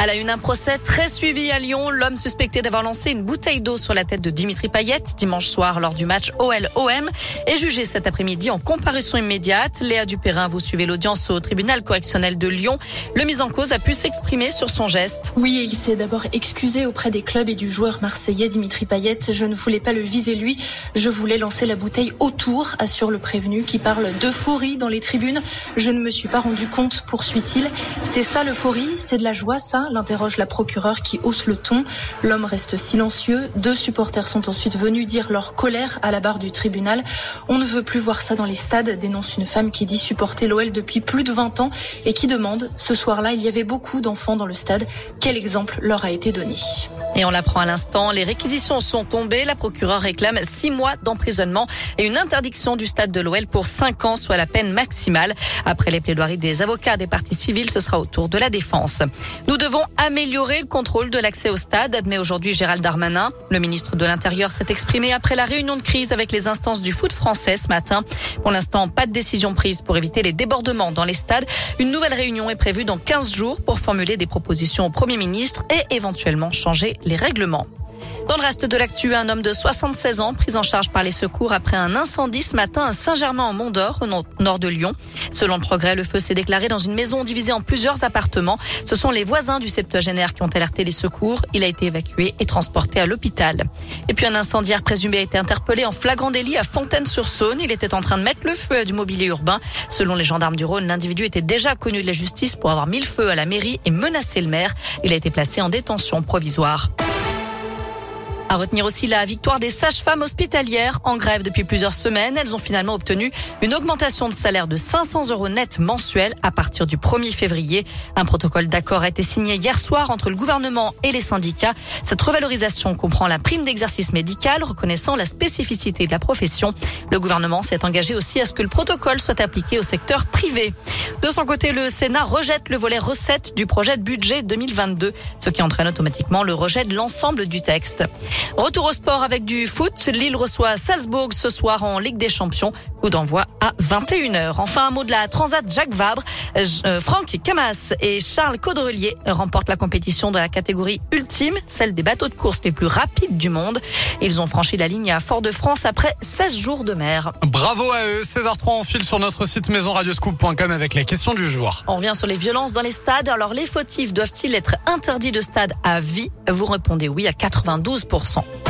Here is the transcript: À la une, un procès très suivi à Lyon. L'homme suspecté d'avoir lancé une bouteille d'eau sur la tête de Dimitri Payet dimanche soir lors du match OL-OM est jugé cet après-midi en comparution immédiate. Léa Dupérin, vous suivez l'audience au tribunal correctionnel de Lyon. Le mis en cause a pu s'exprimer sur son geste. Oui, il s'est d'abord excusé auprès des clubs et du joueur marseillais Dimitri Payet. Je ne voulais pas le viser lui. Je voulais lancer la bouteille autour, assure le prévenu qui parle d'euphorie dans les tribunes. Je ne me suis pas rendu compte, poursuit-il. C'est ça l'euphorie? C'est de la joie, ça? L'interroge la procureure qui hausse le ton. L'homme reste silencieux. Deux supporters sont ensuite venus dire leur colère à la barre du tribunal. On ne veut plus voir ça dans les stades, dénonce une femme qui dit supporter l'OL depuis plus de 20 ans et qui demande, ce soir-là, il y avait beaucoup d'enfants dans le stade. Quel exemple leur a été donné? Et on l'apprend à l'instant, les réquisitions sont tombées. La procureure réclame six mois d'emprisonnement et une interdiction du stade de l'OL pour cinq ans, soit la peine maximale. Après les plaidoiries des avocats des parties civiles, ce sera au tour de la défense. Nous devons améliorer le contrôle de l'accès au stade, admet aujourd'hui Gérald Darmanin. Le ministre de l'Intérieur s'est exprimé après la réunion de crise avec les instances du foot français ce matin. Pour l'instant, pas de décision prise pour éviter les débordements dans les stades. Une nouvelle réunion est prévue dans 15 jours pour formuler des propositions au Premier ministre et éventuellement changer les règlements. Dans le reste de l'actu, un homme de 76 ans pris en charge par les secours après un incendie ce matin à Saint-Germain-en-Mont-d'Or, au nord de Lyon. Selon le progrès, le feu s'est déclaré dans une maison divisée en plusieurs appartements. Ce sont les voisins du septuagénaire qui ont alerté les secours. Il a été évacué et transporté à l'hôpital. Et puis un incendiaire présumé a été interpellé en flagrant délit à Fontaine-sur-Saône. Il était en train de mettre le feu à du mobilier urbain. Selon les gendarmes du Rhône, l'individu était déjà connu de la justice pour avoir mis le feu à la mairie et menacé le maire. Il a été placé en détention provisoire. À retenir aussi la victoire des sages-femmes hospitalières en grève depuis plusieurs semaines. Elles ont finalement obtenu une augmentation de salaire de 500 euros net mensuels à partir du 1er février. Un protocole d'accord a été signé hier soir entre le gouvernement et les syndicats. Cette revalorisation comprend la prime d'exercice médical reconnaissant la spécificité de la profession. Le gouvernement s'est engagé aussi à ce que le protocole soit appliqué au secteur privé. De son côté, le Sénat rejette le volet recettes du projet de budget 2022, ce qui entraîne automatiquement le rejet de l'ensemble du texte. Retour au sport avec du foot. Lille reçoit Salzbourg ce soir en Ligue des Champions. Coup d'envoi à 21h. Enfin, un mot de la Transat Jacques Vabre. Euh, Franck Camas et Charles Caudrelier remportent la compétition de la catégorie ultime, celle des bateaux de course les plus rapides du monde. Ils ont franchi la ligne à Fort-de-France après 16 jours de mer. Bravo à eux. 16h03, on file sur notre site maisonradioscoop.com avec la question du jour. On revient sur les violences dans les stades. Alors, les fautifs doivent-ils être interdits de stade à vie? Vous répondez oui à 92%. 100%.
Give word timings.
À 0.00 0.06
la 0.06 0.14
une, 0.14 0.30
un 0.30 0.38
procès 0.38 0.78
très 0.78 1.08
suivi 1.08 1.50
à 1.50 1.58
Lyon. 1.58 1.90
L'homme 1.90 2.14
suspecté 2.14 2.62
d'avoir 2.62 2.84
lancé 2.84 3.10
une 3.10 3.24
bouteille 3.24 3.60
d'eau 3.60 3.76
sur 3.76 3.94
la 3.94 4.04
tête 4.04 4.20
de 4.20 4.30
Dimitri 4.30 4.68
Payet 4.68 5.02
dimanche 5.16 5.48
soir 5.48 5.80
lors 5.80 5.92
du 5.92 6.06
match 6.06 6.30
OL-OM 6.38 7.10
est 7.48 7.56
jugé 7.56 7.84
cet 7.84 8.06
après-midi 8.06 8.48
en 8.50 8.60
comparution 8.60 9.18
immédiate. 9.18 9.80
Léa 9.80 10.06
Dupérin, 10.06 10.46
vous 10.46 10.60
suivez 10.60 10.86
l'audience 10.86 11.30
au 11.30 11.40
tribunal 11.40 11.82
correctionnel 11.82 12.38
de 12.38 12.46
Lyon. 12.46 12.78
Le 13.16 13.24
mis 13.24 13.40
en 13.40 13.48
cause 13.48 13.72
a 13.72 13.80
pu 13.80 13.92
s'exprimer 13.92 14.52
sur 14.52 14.70
son 14.70 14.86
geste. 14.86 15.32
Oui, 15.36 15.66
il 15.68 15.76
s'est 15.76 15.96
d'abord 15.96 16.26
excusé 16.32 16.86
auprès 16.86 17.10
des 17.10 17.22
clubs 17.22 17.48
et 17.48 17.56
du 17.56 17.68
joueur 17.68 17.98
marseillais 18.00 18.48
Dimitri 18.48 18.86
Payet. 18.86 19.18
Je 19.28 19.46
ne 19.46 19.54
voulais 19.56 19.80
pas 19.80 19.92
le 19.92 20.02
viser 20.02 20.36
lui. 20.36 20.62
Je 20.94 21.08
voulais 21.08 21.38
lancer 21.38 21.66
la 21.66 21.74
bouteille 21.74 22.12
autour, 22.20 22.76
assure 22.78 23.10
le 23.10 23.18
prévenu 23.18 23.64
qui 23.64 23.80
parle 23.80 24.12
d'euphorie 24.20 24.76
dans 24.76 24.88
les 24.88 25.00
tribunes. 25.00 25.42
Je 25.76 25.90
ne 25.90 25.98
me 25.98 26.12
suis 26.12 26.28
pas 26.28 26.38
rendu 26.38 26.68
compte, 26.68 27.02
poursuit-il. 27.08 27.68
C'est 28.04 28.22
ça 28.22 28.44
l'euphorie? 28.44 28.90
C'est 28.96 29.18
de 29.18 29.24
la 29.24 29.32
joie, 29.32 29.58
ça? 29.58 29.87
L'interroge 29.92 30.36
la 30.36 30.46
procureure 30.46 31.02
qui 31.02 31.20
hausse 31.22 31.46
le 31.46 31.56
ton. 31.56 31.84
L'homme 32.22 32.44
reste 32.44 32.76
silencieux. 32.76 33.50
Deux 33.56 33.74
supporters 33.74 34.26
sont 34.26 34.48
ensuite 34.48 34.76
venus 34.76 35.06
dire 35.06 35.30
leur 35.30 35.54
colère 35.54 35.98
à 36.02 36.10
la 36.10 36.20
barre 36.20 36.38
du 36.38 36.50
tribunal. 36.50 37.02
On 37.48 37.58
ne 37.58 37.64
veut 37.64 37.82
plus 37.82 38.00
voir 38.00 38.20
ça 38.20 38.36
dans 38.36 38.44
les 38.44 38.54
stades, 38.54 38.98
dénonce 38.98 39.36
une 39.36 39.46
femme 39.46 39.70
qui 39.70 39.86
dit 39.86 39.98
supporter 39.98 40.48
l'OL 40.48 40.72
depuis 40.72 41.00
plus 41.00 41.24
de 41.24 41.32
20 41.32 41.60
ans 41.60 41.70
et 42.04 42.12
qui 42.12 42.26
demande, 42.26 42.70
ce 42.76 42.94
soir-là, 42.94 43.32
il 43.32 43.42
y 43.42 43.48
avait 43.48 43.64
beaucoup 43.64 44.00
d'enfants 44.00 44.36
dans 44.36 44.46
le 44.46 44.54
stade. 44.54 44.86
Quel 45.20 45.36
exemple 45.36 45.78
leur 45.82 46.04
a 46.04 46.10
été 46.10 46.32
donné? 46.32 46.54
Et 47.14 47.24
on 47.24 47.30
l'apprend 47.30 47.60
à 47.60 47.66
l'instant, 47.66 48.10
les 48.10 48.24
réquisitions 48.24 48.80
sont 48.80 49.04
tombées. 49.04 49.44
La 49.44 49.54
procureure 49.54 50.00
réclame 50.00 50.38
six 50.42 50.70
mois 50.70 50.92
d'emprisonnement 51.02 51.66
et 51.96 52.06
une 52.06 52.16
interdiction 52.16 52.76
du 52.76 52.86
stade 52.86 53.10
de 53.10 53.20
l'OL 53.20 53.46
pour 53.46 53.66
cinq 53.66 54.04
ans, 54.04 54.16
soit 54.16 54.36
la 54.36 54.46
peine 54.46 54.72
maximale. 54.72 55.34
Après 55.64 55.90
les 55.90 56.00
plaidoiries 56.00 56.38
des 56.38 56.62
avocats 56.62 56.96
des 56.96 57.06
parties 57.06 57.34
civiles, 57.34 57.70
ce 57.70 57.80
sera 57.80 57.98
au 57.98 58.06
tour 58.06 58.28
de 58.28 58.38
la 58.38 58.50
défense. 58.50 59.02
Nous 59.46 59.56
devons 59.56 59.77
améliorer 59.96 60.60
le 60.60 60.66
contrôle 60.66 61.10
de 61.10 61.18
l'accès 61.18 61.50
au 61.50 61.56
stade, 61.56 61.94
admet 61.94 62.18
aujourd'hui 62.18 62.52
Gérald 62.52 62.82
Darmanin. 62.82 63.30
Le 63.50 63.58
ministre 63.58 63.96
de 63.96 64.04
l'Intérieur 64.04 64.50
s'est 64.50 64.66
exprimé 64.68 65.12
après 65.12 65.36
la 65.36 65.44
réunion 65.44 65.76
de 65.76 65.82
crise 65.82 66.12
avec 66.12 66.32
les 66.32 66.48
instances 66.48 66.80
du 66.80 66.92
foot 66.92 67.12
français 67.12 67.56
ce 67.56 67.68
matin. 67.68 68.02
Pour 68.42 68.50
l'instant, 68.50 68.88
pas 68.88 69.06
de 69.06 69.12
décision 69.12 69.54
prise 69.54 69.82
pour 69.82 69.96
éviter 69.96 70.22
les 70.22 70.32
débordements 70.32 70.92
dans 70.92 71.04
les 71.04 71.14
stades. 71.14 71.46
Une 71.78 71.90
nouvelle 71.90 72.14
réunion 72.14 72.50
est 72.50 72.56
prévue 72.56 72.84
dans 72.84 72.98
15 72.98 73.34
jours 73.34 73.60
pour 73.60 73.78
formuler 73.78 74.16
des 74.16 74.26
propositions 74.26 74.86
au 74.86 74.90
Premier 74.90 75.16
ministre 75.16 75.64
et 75.70 75.94
éventuellement 75.94 76.52
changer 76.52 76.98
les 77.04 77.16
règlements. 77.16 77.66
Dans 78.28 78.36
le 78.36 78.42
reste 78.42 78.66
de 78.66 78.76
l'actu, 78.76 79.14
un 79.14 79.30
homme 79.30 79.40
de 79.40 79.52
76 79.52 80.20
ans 80.20 80.34
pris 80.34 80.54
en 80.56 80.62
charge 80.62 80.90
par 80.90 81.02
les 81.02 81.12
secours 81.12 81.52
après 81.54 81.78
un 81.78 81.96
incendie 81.96 82.42
ce 82.42 82.56
matin 82.56 82.82
à 82.82 82.92
Saint-Germain-en-Mont-d'Or, 82.92 84.00
au 84.02 84.42
nord 84.42 84.58
de 84.58 84.68
Lyon. 84.68 84.92
Selon 85.32 85.54
le 85.54 85.62
progrès, 85.62 85.94
le 85.94 86.04
feu 86.04 86.18
s'est 86.18 86.34
déclaré 86.34 86.68
dans 86.68 86.76
une 86.76 86.92
maison 86.92 87.24
divisée 87.24 87.52
en 87.52 87.62
plusieurs 87.62 88.04
appartements. 88.04 88.58
Ce 88.84 88.96
sont 88.96 89.10
les 89.10 89.24
voisins 89.24 89.60
du 89.60 89.68
septuagénaire 89.68 90.34
qui 90.34 90.42
ont 90.42 90.48
alerté 90.48 90.84
les 90.84 90.90
secours. 90.90 91.40
Il 91.54 91.64
a 91.64 91.66
été 91.66 91.86
évacué 91.86 92.34
et 92.38 92.44
transporté 92.44 93.00
à 93.00 93.06
l'hôpital. 93.06 93.64
Et 94.08 94.14
puis 94.14 94.26
un 94.26 94.34
incendiaire 94.34 94.82
présumé 94.82 95.18
a 95.18 95.22
été 95.22 95.38
interpellé 95.38 95.86
en 95.86 95.92
flagrant 95.92 96.30
délit 96.30 96.58
à 96.58 96.64
Fontaine-sur-Saône. 96.64 97.60
Il 97.60 97.72
était 97.72 97.94
en 97.94 98.02
train 98.02 98.18
de 98.18 98.22
mettre 98.24 98.40
le 98.44 98.54
feu 98.54 98.80
à 98.80 98.84
du 98.84 98.92
mobilier 98.92 99.26
urbain. 99.26 99.58
Selon 99.88 100.14
les 100.14 100.24
gendarmes 100.24 100.56
du 100.56 100.66
Rhône, 100.66 100.86
l'individu 100.86 101.24
était 101.24 101.40
déjà 101.40 101.76
connu 101.76 102.02
de 102.02 102.06
la 102.06 102.12
justice 102.12 102.56
pour 102.56 102.70
avoir 102.70 102.86
mis 102.86 103.00
le 103.00 103.06
feu 103.06 103.30
à 103.30 103.34
la 103.34 103.46
mairie 103.46 103.80
et 103.86 103.90
menacé 103.90 104.42
le 104.42 104.48
maire. 104.48 104.74
Il 105.02 105.14
a 105.14 105.16
été 105.16 105.30
placé 105.30 105.62
en 105.62 105.70
détention 105.70 106.20
provisoire. 106.20 106.90
À 108.50 108.56
retenir 108.56 108.86
aussi 108.86 109.06
la 109.06 109.26
victoire 109.26 109.60
des 109.60 109.68
sages-femmes 109.68 110.22
hospitalières 110.22 111.00
en 111.04 111.18
grève 111.18 111.42
depuis 111.42 111.64
plusieurs 111.64 111.92
semaines. 111.92 112.38
Elles 112.38 112.54
ont 112.54 112.58
finalement 112.58 112.94
obtenu 112.94 113.30
une 113.60 113.74
augmentation 113.74 114.30
de 114.30 114.32
salaire 114.32 114.66
de 114.66 114.76
500 114.76 115.28
euros 115.28 115.50
net 115.50 115.78
mensuels 115.78 116.34
à 116.42 116.50
partir 116.50 116.86
du 116.86 116.96
1er 116.96 117.30
février. 117.30 117.84
Un 118.16 118.24
protocole 118.24 118.68
d'accord 118.68 119.02
a 119.02 119.08
été 119.08 119.22
signé 119.22 119.56
hier 119.56 119.78
soir 119.78 120.10
entre 120.10 120.30
le 120.30 120.36
gouvernement 120.36 120.94
et 121.02 121.12
les 121.12 121.20
syndicats. 121.20 121.74
Cette 122.02 122.22
revalorisation 122.22 122.94
comprend 122.94 123.26
la 123.26 123.38
prime 123.38 123.64
d'exercice 123.64 124.14
médical 124.14 124.64
reconnaissant 124.64 125.14
la 125.14 125.26
spécificité 125.26 126.06
de 126.06 126.10
la 126.10 126.18
profession. 126.18 126.72
Le 127.10 127.20
gouvernement 127.20 127.62
s'est 127.62 127.84
engagé 127.84 128.14
aussi 128.14 128.40
à 128.40 128.46
ce 128.46 128.54
que 128.54 128.62
le 128.62 128.68
protocole 128.68 129.20
soit 129.20 129.42
appliqué 129.42 129.78
au 129.78 129.82
secteur 129.82 130.24
privé. 130.24 130.72
De 131.20 131.28
son 131.30 131.44
côté, 131.44 131.72
le 131.72 131.90
Sénat 131.90 132.24
rejette 132.24 132.70
le 132.70 132.78
volet 132.78 132.98
recettes 132.98 133.54
du 133.54 133.66
projet 133.66 133.98
de 133.98 134.02
budget 134.02 134.42
2022, 134.42 135.12
ce 135.38 135.50
qui 135.50 135.60
entraîne 135.60 135.88
automatiquement 135.88 136.42
le 136.42 136.54
rejet 136.54 136.84
de 136.84 136.94
l'ensemble 136.94 137.44
du 137.44 137.60
texte. 137.60 138.04
Retour 138.56 138.86
au 138.86 138.92
sport 138.92 139.22
avec 139.22 139.44
du 139.44 139.66
foot. 139.66 140.06
Lille 140.06 140.36
reçoit 140.36 140.76
Salzbourg 140.76 141.28
ce 141.32 141.48
soir 141.48 141.82
en 141.82 141.98
Ligue 141.98 142.16
des 142.16 142.28
Champions. 142.28 142.72
Coup 143.00 143.10
d'envoi 143.10 143.44
à 143.60 143.72
21h. 143.80 144.54
Enfin, 144.58 144.88
un 144.88 144.90
mot 144.90 145.04
de 145.04 145.10
la 145.10 145.28
Transat 145.28 145.64
Jacques 145.72 145.94
Vabre. 145.94 146.22
Euh, 146.86 147.00
Franck 147.00 147.36
Camas 147.42 147.94
et 148.00 148.20
Charles 148.20 148.58
Caudrelier 148.58 149.16
remportent 149.26 149.68
la 149.68 149.76
compétition 149.76 150.30
de 150.30 150.38
la 150.38 150.48
catégorie 150.48 151.00
ultime, 151.12 151.54
celle 151.66 151.94
des 151.94 152.02
bateaux 152.02 152.28
de 152.28 152.34
course 152.34 152.60
les 152.64 152.72
plus 152.72 152.86
rapides 152.86 153.36
du 153.36 153.48
monde. 153.48 153.80
Ils 154.20 154.40
ont 154.40 154.46
franchi 154.46 154.76
la 154.76 154.88
ligne 154.88 155.12
à 155.12 155.20
Fort-de-France 155.20 155.84
après 155.84 156.14
16 156.20 156.56
jours 156.58 156.84
de 156.84 156.94
mer. 156.94 157.32
Bravo 157.42 157.90
à 157.92 158.04
eux. 158.06 158.22
16h03, 158.22 158.80
on 158.80 158.84
file 158.84 159.04
sur 159.04 159.18
notre 159.18 159.46
site 159.46 159.68
maisonradioscoop.com 159.68 160.70
avec 160.70 160.94
la 160.94 161.04
question 161.04 161.34
du 161.34 161.48
jour. 161.48 161.84
On 161.86 161.96
revient 161.96 162.12
sur 162.14 162.26
les 162.26 162.36
violences 162.36 162.72
dans 162.72 162.82
les 162.82 162.92
stades. 162.92 163.28
Alors, 163.28 163.54
les 163.54 163.66
fautifs 163.66 164.12
doivent-ils 164.12 164.54
être 164.54 164.76
interdits 164.86 165.32
de 165.32 165.40
stade 165.40 165.72
à 165.84 166.00
vie? 166.00 166.30
Vous 166.48 166.66
répondez 166.66 167.08
oui 167.08 167.26
à 167.26 167.32
92%. 167.32 168.27
100%. 168.28 168.67